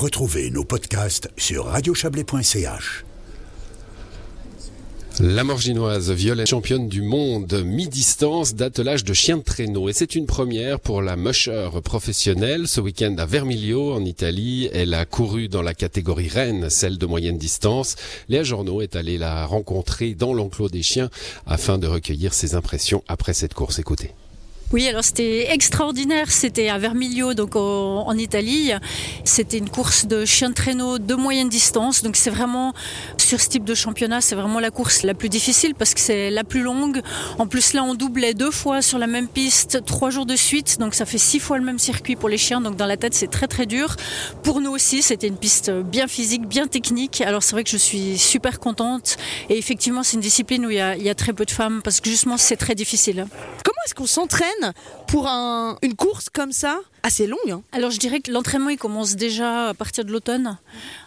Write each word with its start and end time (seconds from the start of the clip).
Retrouvez 0.00 0.50
nos 0.50 0.64
podcasts 0.64 1.28
sur 1.36 1.66
radiochablais.ch. 1.66 3.04
La 5.20 5.44
Morginoise, 5.44 6.10
Violette, 6.10 6.46
championne 6.46 6.88
du 6.88 7.02
monde 7.02 7.62
mi-distance 7.62 8.54
d'attelage 8.54 9.04
de 9.04 9.12
chiens 9.12 9.36
de 9.36 9.42
traîneau. 9.42 9.90
Et 9.90 9.92
c'est 9.92 10.14
une 10.14 10.24
première 10.24 10.80
pour 10.80 11.02
la 11.02 11.16
musher 11.16 11.68
professionnelle. 11.84 12.66
Ce 12.66 12.80
week-end 12.80 13.14
à 13.18 13.26
Vermiglio, 13.26 13.92
en 13.92 14.02
Italie, 14.02 14.70
elle 14.72 14.94
a 14.94 15.04
couru 15.04 15.48
dans 15.48 15.60
la 15.60 15.74
catégorie 15.74 16.28
reine, 16.28 16.70
celle 16.70 16.96
de 16.96 17.04
moyenne 17.04 17.36
distance. 17.36 17.96
Léa 18.30 18.42
Journaux 18.42 18.80
est 18.80 18.96
allée 18.96 19.18
la 19.18 19.44
rencontrer 19.44 20.14
dans 20.14 20.32
l'enclos 20.32 20.70
des 20.70 20.82
chiens 20.82 21.10
afin 21.44 21.76
de 21.76 21.86
recueillir 21.86 22.32
ses 22.32 22.54
impressions 22.54 23.04
après 23.06 23.34
cette 23.34 23.52
course. 23.52 23.78
Écoutez. 23.78 24.12
Oui, 24.72 24.86
alors 24.86 25.02
c'était 25.02 25.52
extraordinaire. 25.52 26.30
C'était 26.30 26.68
à 26.68 26.78
Vermiglio, 26.78 27.34
donc 27.34 27.56
en, 27.56 28.16
Italie. 28.16 28.70
C'était 29.24 29.58
une 29.58 29.68
course 29.68 30.06
de 30.06 30.24
chien 30.24 30.50
de 30.50 30.54
traîneau 30.54 30.98
de 30.98 31.14
moyenne 31.16 31.48
distance. 31.48 32.04
Donc 32.04 32.14
c'est 32.14 32.30
vraiment 32.30 32.72
sur 33.16 33.40
ce 33.40 33.48
type 33.48 33.64
de 33.64 33.74
championnat, 33.74 34.20
c'est 34.20 34.36
vraiment 34.36 34.60
la 34.60 34.70
course 34.70 35.02
la 35.02 35.14
plus 35.14 35.28
difficile 35.28 35.74
parce 35.74 35.92
que 35.92 36.00
c'est 36.00 36.30
la 36.30 36.44
plus 36.44 36.62
longue. 36.62 37.00
En 37.38 37.48
plus 37.48 37.72
là, 37.72 37.82
on 37.82 37.94
doublait 37.94 38.32
deux 38.32 38.52
fois 38.52 38.80
sur 38.80 38.98
la 38.98 39.08
même 39.08 39.26
piste, 39.26 39.84
trois 39.84 40.10
jours 40.10 40.26
de 40.26 40.36
suite. 40.36 40.78
Donc 40.78 40.94
ça 40.94 41.04
fait 41.04 41.18
six 41.18 41.40
fois 41.40 41.58
le 41.58 41.64
même 41.64 41.80
circuit 41.80 42.14
pour 42.14 42.28
les 42.28 42.38
chiens. 42.38 42.60
Donc 42.60 42.76
dans 42.76 42.86
la 42.86 42.96
tête, 42.96 43.14
c'est 43.14 43.30
très 43.30 43.48
très 43.48 43.66
dur. 43.66 43.96
Pour 44.44 44.60
nous 44.60 44.70
aussi, 44.70 45.02
c'était 45.02 45.26
une 45.26 45.36
piste 45.36 45.72
bien 45.72 46.06
physique, 46.06 46.46
bien 46.46 46.68
technique. 46.68 47.22
Alors 47.22 47.42
c'est 47.42 47.56
vrai 47.56 47.64
que 47.64 47.70
je 47.70 47.76
suis 47.76 48.18
super 48.18 48.60
contente. 48.60 49.16
Et 49.48 49.58
effectivement, 49.58 50.04
c'est 50.04 50.14
une 50.14 50.22
discipline 50.22 50.64
où 50.64 50.70
il 50.70 50.76
y, 50.76 50.80
a, 50.80 50.96
il 50.96 51.02
y 51.02 51.10
a 51.10 51.16
très 51.16 51.32
peu 51.32 51.44
de 51.44 51.50
femmes 51.50 51.80
parce 51.82 52.00
que 52.00 52.08
justement, 52.08 52.36
c'est 52.36 52.56
très 52.56 52.76
difficile. 52.76 53.26
Est-ce 53.84 53.94
qu'on 53.94 54.06
s'entraîne 54.06 54.72
pour 55.08 55.26
une 55.26 55.96
course 55.96 56.28
comme 56.28 56.52
ça 56.52 56.80
assez 57.02 57.26
longue. 57.26 57.38
Hein. 57.50 57.62
Alors 57.72 57.90
je 57.90 57.98
dirais 57.98 58.20
que 58.20 58.30
l'entraînement 58.30 58.70
il 58.70 58.78
commence 58.78 59.16
déjà 59.16 59.68
à 59.68 59.74
partir 59.74 60.04
de 60.04 60.12
l'automne. 60.12 60.58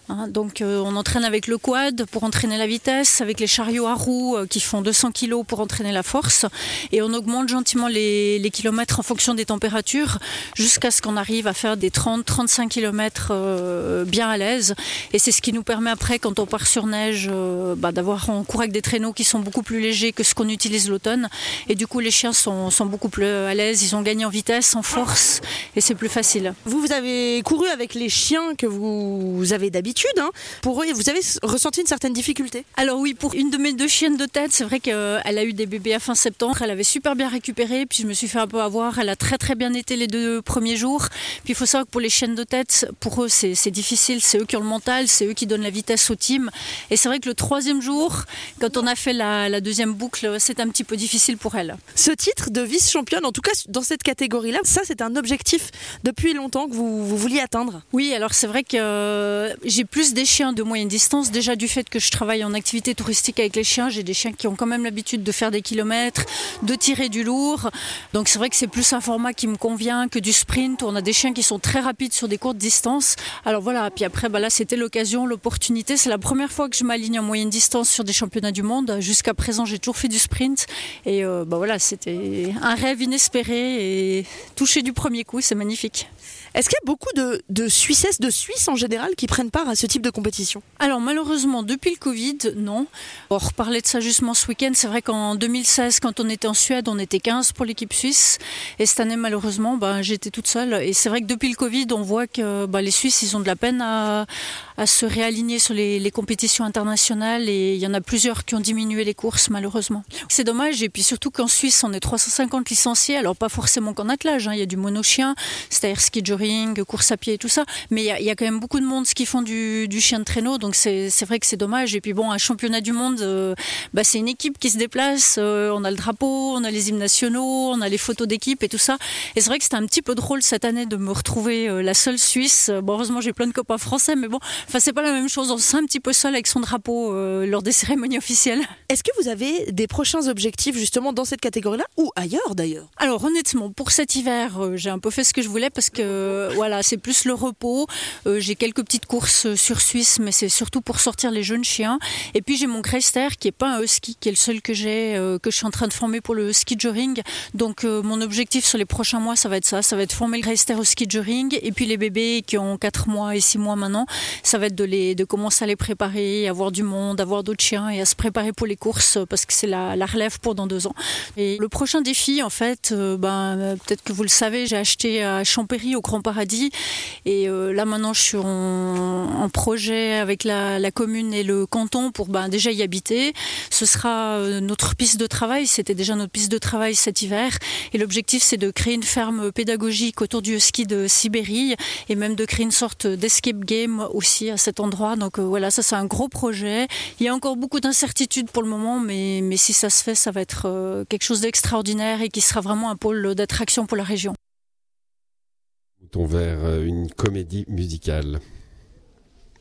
Hein. 0.10 0.28
donc 0.28 0.62
euh, 0.62 0.82
on 0.86 0.98
entraîne 0.98 1.24
avec 1.24 1.48
le 1.48 1.58
quad 1.58 2.06
pour 2.08 2.24
entraîner 2.24 2.58
la 2.58 2.68
vitesse, 2.68 3.22
avec 3.22 3.40
les 3.40 3.48
chariots 3.48 3.88
à 3.88 3.94
roues 3.94 4.36
euh, 4.36 4.46
qui 4.46 4.60
font 4.60 4.82
200 4.82 5.12
kg 5.12 5.44
pour 5.46 5.60
entraîner 5.60 5.92
la 5.92 6.04
force, 6.04 6.46
et 6.92 7.02
on 7.02 7.14
augmente 7.14 7.50
gentiment 7.50 7.88
les, 7.88 8.50
kilomètres 8.54 9.00
en 9.00 9.04
fonction 9.04 9.34
des 9.34 9.46
températures 9.46 10.20
jusqu'à 10.56 10.92
ce 10.92 11.02
qu'on 11.02 11.18
arrive 11.18 11.48
à 11.48 11.54
faire 11.54 11.78
des 11.78 11.90
30-35 11.90 12.68
km 12.68 14.04
bien 14.06 14.30
à 14.30 14.38
l'aise. 14.38 14.76
Et 15.12 15.20
c'est 15.20 15.32
ce 15.32 15.42
qui 15.42 15.54
nous 15.54 15.64
permet 15.64 15.90
après, 15.90 16.20
quand 16.20 16.40
on 16.40 16.46
part 16.46 16.68
sur 16.68 16.86
neige, 16.86 17.30
euh, 17.32 17.76
bah, 17.76 17.92
d'avoir 17.92 18.30
en 18.30 18.44
cours 18.44 18.62
avec 18.62 18.72
des 18.72 18.82
traîneaux 18.82 19.14
qui 19.14 19.24
sont 19.24 19.40
beaucoup 19.40 19.64
plus 19.64 19.80
légers 19.80 20.12
que 20.12 20.24
ce 20.24 20.36
qu'on 20.36 20.50
utilise 20.50 20.90
l'automne. 20.90 21.30
Et 21.70 21.76
du 21.76 21.88
coup 21.88 22.00
les 22.00 22.12
chiens 22.12 22.34
sont, 22.34 22.70
beaucoup 22.86 23.10
plus 23.10 23.26
à 23.26 23.54
l'aise, 23.54 23.84
ils 23.84 23.96
ont 23.96 24.02
gagné 24.02 24.26
en 24.26 24.30
vitesse, 24.30 24.76
en 24.76 24.84
force. 24.84 25.42
C'est 25.84 25.96
plus 25.96 26.10
facile. 26.10 26.54
Vous, 26.66 26.80
vous 26.80 26.94
avez 26.94 27.42
couru 27.44 27.68
avec 27.68 27.94
les 27.94 28.08
chiens 28.08 28.56
que 28.56 28.66
vous 28.66 29.52
avez 29.52 29.70
d'habitude. 29.70 30.18
Hein. 30.18 30.32
Pour 30.62 30.82
eux, 30.82 30.86
vous 30.94 31.10
avez 31.10 31.20
ressenti 31.44 31.82
une 31.82 31.88
certaine 31.88 32.14
difficulté 32.14 32.64
Alors 32.78 33.00
oui, 33.00 33.14
pour 33.14 33.34
une 33.34 33.50
de 33.50 33.58
mes 33.58 33.74
deux 33.74 33.90
chiennes 33.90 34.16
de 34.16 34.26
tête, 34.26 34.54
c'est 34.54 34.64
vrai 34.64 34.80
qu'elle 34.80 35.38
a 35.38 35.44
eu 35.44 35.52
des 35.52 35.66
bébés 35.66 35.94
à 35.94 36.00
fin 36.00 36.16
septembre. 36.16 36.62
Elle 36.62 36.72
avait 36.72 36.86
super 36.86 37.16
bien 37.18 37.28
récupéré, 37.28 37.86
puis 37.86 38.04
je 38.04 38.08
me 38.08 38.14
suis 38.14 38.30
fait 38.30 38.40
un 38.40 38.48
peu 38.48 38.62
avoir. 38.62 38.98
Elle 38.98 39.10
a 39.10 39.18
très 39.18 39.38
très 39.38 39.56
bien 39.56 39.74
été 39.74 39.98
les 39.98 40.08
deux 40.08 40.42
premiers 40.42 40.78
jours. 40.78 41.08
Puis 41.44 41.52
il 41.52 41.56
faut 41.56 41.66
savoir 41.66 41.86
que 41.86 41.92
pour 41.92 42.02
les 42.02 42.10
chiennes 42.10 42.36
de 42.36 42.44
tête, 42.44 42.88
pour 43.02 43.22
eux, 43.22 43.28
c'est 43.28 43.72
difficile. 43.72 44.22
C'est 44.22 44.40
eux 44.40 44.46
qui 44.46 44.56
ont 44.56 44.62
le 44.62 44.66
mental, 44.66 45.10
c'est 45.10 45.28
eux 45.28 45.34
qui 45.34 45.48
donnent 45.48 45.64
la 45.64 45.70
vitesse 45.70 46.10
au 46.10 46.16
team. 46.16 46.50
Et 46.92 46.98
c'est 46.98 47.10
vrai 47.10 47.20
que 47.20 47.28
le 47.28 47.36
troisième 47.36 47.82
jour, 47.82 48.24
quand 48.62 48.78
on 48.78 48.88
a 48.88 48.96
fait 48.96 49.14
la, 49.14 49.50
la 49.50 49.60
deuxième 49.60 49.94
boucle, 49.94 50.38
c'est 50.40 50.62
un 50.62 50.70
petit 50.70 50.86
peu 50.86 50.96
difficile 50.96 51.38
pour 51.38 51.56
elle. 51.56 51.76
Ce 51.96 52.12
titre 52.12 52.52
de 52.52 52.62
vice-championne, 52.62 53.26
en 53.26 53.34
tout 53.34 53.42
cas 53.42 53.52
dans 53.68 53.82
cette 53.82 54.04
catégorie-là, 54.04 54.60
ça 54.64 54.82
c'est 54.86 55.02
un 55.02 55.18
objectif 55.18 55.72
depuis 56.04 56.34
longtemps 56.34 56.68
que 56.68 56.74
vous, 56.74 57.06
vouliez 57.18 57.40
atteindre 57.40 57.82
Oui, 57.94 58.14
alors 58.14 58.34
c'est 58.34 58.48
vrai 58.48 58.64
que 58.64 58.78
euh, 58.78 59.54
j'ai 59.64 59.86
plus 59.86 60.14
des 60.14 60.26
chiens 60.26 60.54
de 60.54 60.64
moyenne 60.64 60.88
distance. 60.88 61.32
Déjà 61.32 61.56
du 61.56 61.68
fait 61.68 61.90
que 61.90 62.00
je 62.00 62.12
travaille 62.12 62.44
en 62.44 62.54
activité 62.54 62.96
touristique 62.96 63.40
avec 63.40 63.56
les 63.56 63.64
chiens, 63.64 63.90
j'ai 63.90 64.04
des 64.04 64.14
chiens 64.14 64.34
qui 64.34 64.48
ont 64.48 64.56
quand 64.56 64.66
même 64.66 64.84
l'habitude 64.84 65.24
de 65.24 65.32
faire 65.32 65.52
des 65.52 65.62
kilomètres, 65.62 66.26
de 66.64 66.76
tirer 66.76 67.10
du 67.10 67.24
lourd. 67.24 67.70
Donc 68.14 68.28
c'est 68.28 68.40
vrai 68.40 68.50
que 68.50 68.56
c'est 68.56 68.68
plus 68.68 68.94
un 68.94 69.02
format 69.02 69.34
qui 69.34 69.48
me 69.48 69.56
convient 69.56 70.08
que 70.08 70.20
du 70.20 70.34
sprint. 70.34 70.84
On 70.84 70.96
a 70.96 71.02
des 71.02 71.14
chiens 71.14 71.34
qui 71.34 71.44
sont 71.44 71.60
très 71.60 71.80
rapides 71.80 72.14
sur 72.14 72.28
des 72.28 72.38
courtes 72.38 72.58
distances. 72.58 73.16
Alors 73.46 73.62
voilà, 73.62 73.90
puis 73.92 74.06
après, 74.06 74.30
bah 74.30 74.40
là 74.40 74.50
c'était 74.50 74.76
l'occasion, 74.76 75.26
l'opportunité. 75.26 75.98
C'est 75.98 76.10
la 76.10 76.18
première 76.18 76.52
fois 76.52 76.70
que 76.70 76.76
je 76.76 76.84
m'aligne 76.84 77.20
en 77.20 77.24
moyenne 77.24 77.50
distance 77.50 77.90
sur 77.90 78.04
des 78.04 78.14
championnats 78.14 78.52
du 78.52 78.64
monde. 78.64 78.98
Jusqu'à 79.00 79.34
présent, 79.34 79.66
j'ai 79.66 79.80
toujours 79.80 79.98
fait 79.98 80.08
du 80.08 80.20
sprint. 80.20 80.68
Et 81.06 81.24
euh, 81.24 81.46
bah 81.46 81.58
voilà, 81.58 81.80
c'était 81.80 82.54
un 82.62 82.76
rêve 82.76 83.02
inespéré 83.02 84.20
et 84.20 84.26
touché 84.56 84.82
du 84.82 84.94
premier 84.94 85.24
coup, 85.24 85.42
c'est 85.42 85.56
magnifique. 85.64 86.10
Est-ce 86.54 86.70
qu'il 86.70 86.78
y 86.82 86.86
a 86.86 86.92
beaucoup 86.92 87.12
de, 87.16 87.42
de 87.50 87.68
Suissesses, 87.68 88.20
de 88.20 88.30
Suisses 88.30 88.68
en 88.68 88.76
général, 88.76 89.16
qui 89.16 89.26
prennent 89.26 89.50
part 89.50 89.68
à 89.68 89.76
ce 89.76 89.88
type 89.88 90.04
de 90.04 90.10
compétition? 90.12 90.62
Alors 90.78 91.00
malheureusement, 91.00 91.64
depuis 91.64 91.92
le 91.92 91.98
Covid, 91.98 92.38
non. 92.56 92.86
On 93.32 93.38
reparlait 93.38 93.82
de 93.82 93.88
ça 93.88 94.00
justement 94.00 94.34
ce 94.34 94.48
week-end. 94.48 94.72
C'est 94.76 94.88
vrai 94.88 95.02
qu'en 95.02 95.36
2016, 95.36 96.00
quand 96.00 96.20
on 96.20 96.30
était 96.30 96.48
en 96.48 96.54
Suède, 96.54 96.88
on 96.90 97.00
était 97.00 97.20
15 97.20 97.54
pour 97.54 97.66
l'équipe 97.66 97.94
suisse. 97.94 98.38
Et 98.78 98.86
cette 98.86 99.00
année, 99.00 99.16
malheureusement, 99.16 99.78
ben, 99.78 100.02
j'étais 100.02 100.30
toute 100.30 100.48
seule. 100.48 100.74
Et 100.84 100.94
c'est 100.94 101.10
vrai 101.10 101.22
que 101.22 101.28
depuis 101.28 101.50
le 101.50 101.56
Covid, 101.56 101.88
on 101.92 102.02
voit 102.02 102.28
que 102.28 102.66
ben, 102.68 102.82
les 102.82 102.92
Suisses, 102.92 103.24
ils 103.24 103.36
ont 103.36 103.40
de 103.40 103.48
la 103.48 103.56
peine 103.56 103.82
à, 103.82 104.26
à 104.78 104.86
se 104.86 105.06
réaligner 105.06 105.60
sur 105.60 105.74
les, 105.74 106.12
compétitions 106.14 106.66
internationales. 106.66 107.50
Et 107.50 107.76
il 107.76 107.80
y 107.80 107.88
en 107.88 107.94
a 107.94 108.02
plusieurs 108.02 108.46
qui 108.46 108.56
ont 108.56 108.60
diminué 108.60 109.04
les 109.04 109.14
courses, 109.14 109.50
malheureusement. 109.50 110.04
C'est 110.30 110.44
dommage. 110.44 110.84
Et 110.84 110.90
puis 110.90 111.04
surtout 111.04 111.32
qu'en 111.32 111.48
Suisse, 111.48 111.84
on 111.84 111.94
est 111.94 112.00
350 112.00 112.70
licenciés. 112.70 113.18
Alors 113.18 113.36
pas 113.36 113.50
forcément 113.50 113.94
qu'en 113.94 114.10
attelage. 114.10 114.48
Hein. 114.48 114.54
Il 114.54 114.60
y 114.60 114.64
a 114.64 114.68
du 114.68 114.78
monochien, 114.78 115.36
c'est-à-dire 115.70 116.02
ski 116.02 116.24
course 116.88 117.12
à 117.12 117.18
pied 117.18 117.34
et 117.34 117.38
tout 117.38 117.50
ça. 117.50 117.66
Mais 117.90 118.04
il 118.04 118.26
y, 118.26 118.30
a 118.30 118.36
quand 118.36 118.46
même 118.46 118.60
beaucoup 118.60 118.80
de 118.80 118.86
monde 118.86 119.06
qui 119.06 119.26
font 119.26 119.42
du, 119.42 119.88
chien 120.00 120.20
de 120.20 120.24
traîneau, 120.24 120.58
donc 120.58 120.76
c'est 120.76 121.26
vrai 121.26 121.40
que 121.40 121.46
c'est 121.46 121.58
dommage. 121.58 121.96
Et 121.96 122.02
puis 122.02 122.14
bon, 122.14 122.32
un 122.32 122.38
championnat 122.38 122.82
du 122.82 122.92
monde, 122.92 123.22
euh, 123.22 123.56
bah, 123.94 124.04
c'est 124.04 124.20
une 124.20 124.28
équipe 124.28 124.58
qui 124.60 124.70
se 124.70 124.78
déplace. 124.78 125.36
Euh, 125.38 125.72
on 125.74 125.84
a 125.84 125.92
le 125.92 125.98
drapeau, 125.98 126.54
on 126.56 126.64
a 126.64 126.72
les 126.72 126.90
hymnes 126.90 126.98
nationaux, 126.98 127.72
on 127.72 127.82
a 127.82 127.90
les 127.90 127.98
photos 127.98 128.28
d'équipe 128.28 128.64
et 128.64 128.70
tout 128.70 128.78
ça. 128.78 128.98
Et 129.36 129.42
c'est 129.42 129.48
vrai 129.48 129.58
que 129.58 129.64
c'était 129.64 129.76
un 129.76 129.86
petit 129.86 130.02
peu 130.02 130.16
drôle 130.16 130.42
cette 130.42 130.66
année 130.66 130.86
de 130.86 130.98
me 130.98 131.12
retrouver 131.12 131.68
euh, 131.68 131.82
la 131.82 131.94
seule 131.94 132.20
Suisse. 132.20 132.72
Bon, 132.84 132.94
heureusement, 132.94 133.22
j'ai 133.22 133.34
plein 133.34 133.48
de 133.48 133.54
copains 133.54 133.78
français, 133.78 134.16
mais 134.16 134.28
bon, 134.28 134.40
enfin, 134.68 134.80
c'est 134.80 134.94
pas 134.94 135.02
la 135.02 135.12
même 135.12 135.30
chose. 135.30 135.52
On 135.52 135.58
se 135.58 135.64
sent 135.64 135.78
un 135.78 135.86
petit 135.86 136.00
peu 136.00 136.14
seul 136.14 136.34
avec 136.34 136.48
son 136.48 136.60
drapeau 136.60 137.14
lors 137.46 137.62
des 137.62 137.72
cérémonies 137.72 138.18
officielles. 138.18 138.62
Est-ce 138.90 139.04
que 139.04 139.12
vous 139.22 139.28
avez 139.28 139.72
des 139.72 139.88
prochains 139.88 140.28
objectifs 140.28 140.78
justement 140.78 141.14
dans 141.14 141.26
cette 141.26 141.42
catégorie-là 141.42 141.86
ou 141.98 142.12
ailleurs 142.16 142.56
d'ailleurs? 142.56 142.88
Alors 142.98 143.24
honnêtement, 143.24 143.72
pour 143.72 143.92
cet 143.92 144.16
hiver, 144.16 144.60
j'ai 144.76 144.90
un 144.90 145.00
peu 145.00 145.10
fait 145.10 145.24
ce 145.24 145.34
que 145.34 145.42
je 145.42 145.50
voulais 145.50 145.70
parce 145.70 145.90
que 145.90 146.02
euh, 146.04 146.50
voilà, 146.56 146.84
c'est 146.84 146.98
plus 146.98 147.26
le 147.26 147.34
repos. 147.34 147.88
Euh, 148.28 148.40
j'ai 148.40 148.56
quelques 148.56 148.84
petites 148.84 149.06
courses 149.06 149.54
sur 149.56 149.82
Suisse, 149.82 150.20
mais 150.20 150.32
c'est 150.32 150.50
surtout 150.50 150.82
pour 150.82 151.00
sortir 151.00 151.32
les 151.32 151.44
jeunes 151.44 151.64
chiens. 151.64 152.00
Et 152.34 152.42
puis 152.42 152.58
j'ai 152.58 152.68
mon 152.68 152.82
Chrysler 152.82 153.30
qui 153.40 153.48
est 153.48 153.54
pas 153.54 153.78
un 153.78 153.82
husky, 153.82 154.16
qui 154.20 154.30
est 154.30 154.32
le 154.32 154.38
seul 154.38 154.62
que 154.62 154.74
j'ai, 154.74 155.16
euh, 155.16 155.40
que 155.40 155.52
je 155.52 155.58
suis 155.58 155.66
en 155.66 155.72
train 155.72 155.88
de 155.88 155.94
former 155.94 156.22
pour 156.22 156.36
le 156.36 156.54
ski 156.54 156.76
joring. 156.78 157.22
Donc 157.54 157.84
mon 157.84 158.22
objectif 158.22 158.66
sur 158.66 158.78
les 158.78 158.86
prochains 158.86 159.20
mois, 159.20 159.36
ça 159.36 159.50
va 159.50 159.58
être 159.58 159.66
ça, 159.66 159.82
ça 159.82 159.96
va 159.96 160.04
être 160.04 160.14
former 160.14 160.38
le 160.38 160.44
Chrysler 160.44 160.76
au 160.76 160.84
ski 160.84 161.06
joring. 161.10 161.58
Et 161.62 161.72
puis 161.72 161.86
les 161.86 161.98
bébés 161.98 162.44
qui 162.46 162.58
ont 162.58 162.78
4 162.78 163.10
mois 163.10 163.36
et 163.36 163.40
6 163.40 163.58
mois 163.58 163.76
maintenant, 163.76 164.06
ça 164.44 164.53
va 164.58 164.68
être 164.68 164.76
de 164.76 164.84
les 164.84 165.16
de 165.16 165.24
commencer 165.24 165.64
à 165.64 165.68
les 165.68 165.76
préparer, 165.76 166.48
avoir 166.48 166.72
du 166.72 166.84
monde, 166.84 167.20
avoir 167.22 167.44
d'autres 167.44 167.64
chiens 167.64 167.90
et 167.90 168.02
à 168.02 168.06
se 168.06 168.16
préparer 168.16 168.54
pour 168.54 168.68
les 168.68 168.76
courses 168.76 169.18
parce 169.30 169.46
que 169.46 169.54
c'est 169.54 169.68
la, 169.68 169.96
la, 169.96 170.06
relève 170.06 170.40
pour 170.40 170.56
dans 170.56 170.68
deux 170.68 170.88
ans. 170.88 170.96
Et 171.38 171.58
le 171.60 171.70
prochain 171.70 172.02
défi, 172.02 172.42
en 172.44 172.50
fait, 172.50 172.94
ben 172.94 173.76
peut-être 173.86 174.04
que 174.04 174.14
vous 174.14 174.24
le 174.24 174.30
savez, 174.30 174.68
j'ai 174.68 174.78
acheté 174.78 175.24
à 175.24 175.44
Champéry 175.44 175.96
au 175.96 176.02
Grand 176.02 176.22
Paradis 176.22 176.72
et 177.26 177.48
euh, 177.48 177.74
là 177.74 177.86
maintenant, 177.86 178.14
je 178.14 178.22
suis 178.22 178.38
en, 178.38 179.50
projet 179.54 180.14
avec 180.14 180.44
la, 180.44 180.92
commune 180.92 181.34
et 181.34 181.44
le 181.44 181.66
canton 181.66 182.12
pour 182.12 182.28
ben, 182.28 182.50
déjà 182.50 182.72
y 182.72 182.82
habiter. 182.82 183.34
Ce 183.70 183.86
sera 183.86 184.38
euh, 184.38 184.60
notre 184.60 184.96
piste 184.96 185.20
de 185.20 185.28
travail. 185.28 185.68
C'était 185.68 185.96
déjà 185.96 186.16
notre 186.16 186.32
piste 186.32 186.52
de 186.52 186.58
travail 186.58 186.96
cet 186.96 187.22
hiver. 187.22 187.58
Et 187.94 187.98
l'objectif, 187.98 188.44
c'est 188.44 188.58
de 188.58 188.72
créer 188.72 188.94
une 188.94 189.04
ferme 189.04 189.52
pédagogique 189.52 190.22
autour 190.22 190.42
du 190.42 190.60
ski 190.60 190.86
de 190.86 191.08
Sibérie 191.08 191.76
et 192.10 192.16
même 192.16 192.36
de 192.36 192.46
créer 192.46 192.64
une 192.64 192.72
sorte 192.72 193.08
d'escape 193.08 193.60
game 193.60 194.08
aussi 194.14 194.43
à 194.52 194.58
cet 194.58 194.80
endroit. 194.80 195.16
Donc 195.16 195.40
euh, 195.40 195.44
voilà, 195.44 195.72
ça 195.72 195.84
c'est 195.84 195.96
un 195.96 196.06
gros 196.06 196.30
projet. 196.30 196.88
Il 197.20 197.26
y 197.26 197.30
a 197.30 197.34
encore 197.34 197.56
beaucoup 197.56 197.80
d'incertitudes 197.80 198.50
pour 198.50 198.64
le 198.64 198.70
moment, 198.70 199.00
mais, 199.00 199.42
mais 199.44 199.58
si 199.58 199.74
ça 199.74 199.90
se 199.90 200.04
fait, 200.04 200.16
ça 200.16 200.32
va 200.32 200.42
être 200.42 201.06
quelque 201.10 201.24
chose 201.24 201.42
d'extraordinaire 201.42 202.22
et 202.22 202.30
qui 202.30 202.42
sera 202.42 202.62
vraiment 202.62 202.90
un 202.90 202.96
pôle 202.96 203.36
d'attraction 203.36 203.86
pour 203.86 203.98
la 203.98 204.04
région 204.04 204.34
vers 206.22 206.64
euh, 206.64 206.84
une 206.84 207.10
comédie 207.10 207.66
musicale. 207.68 208.40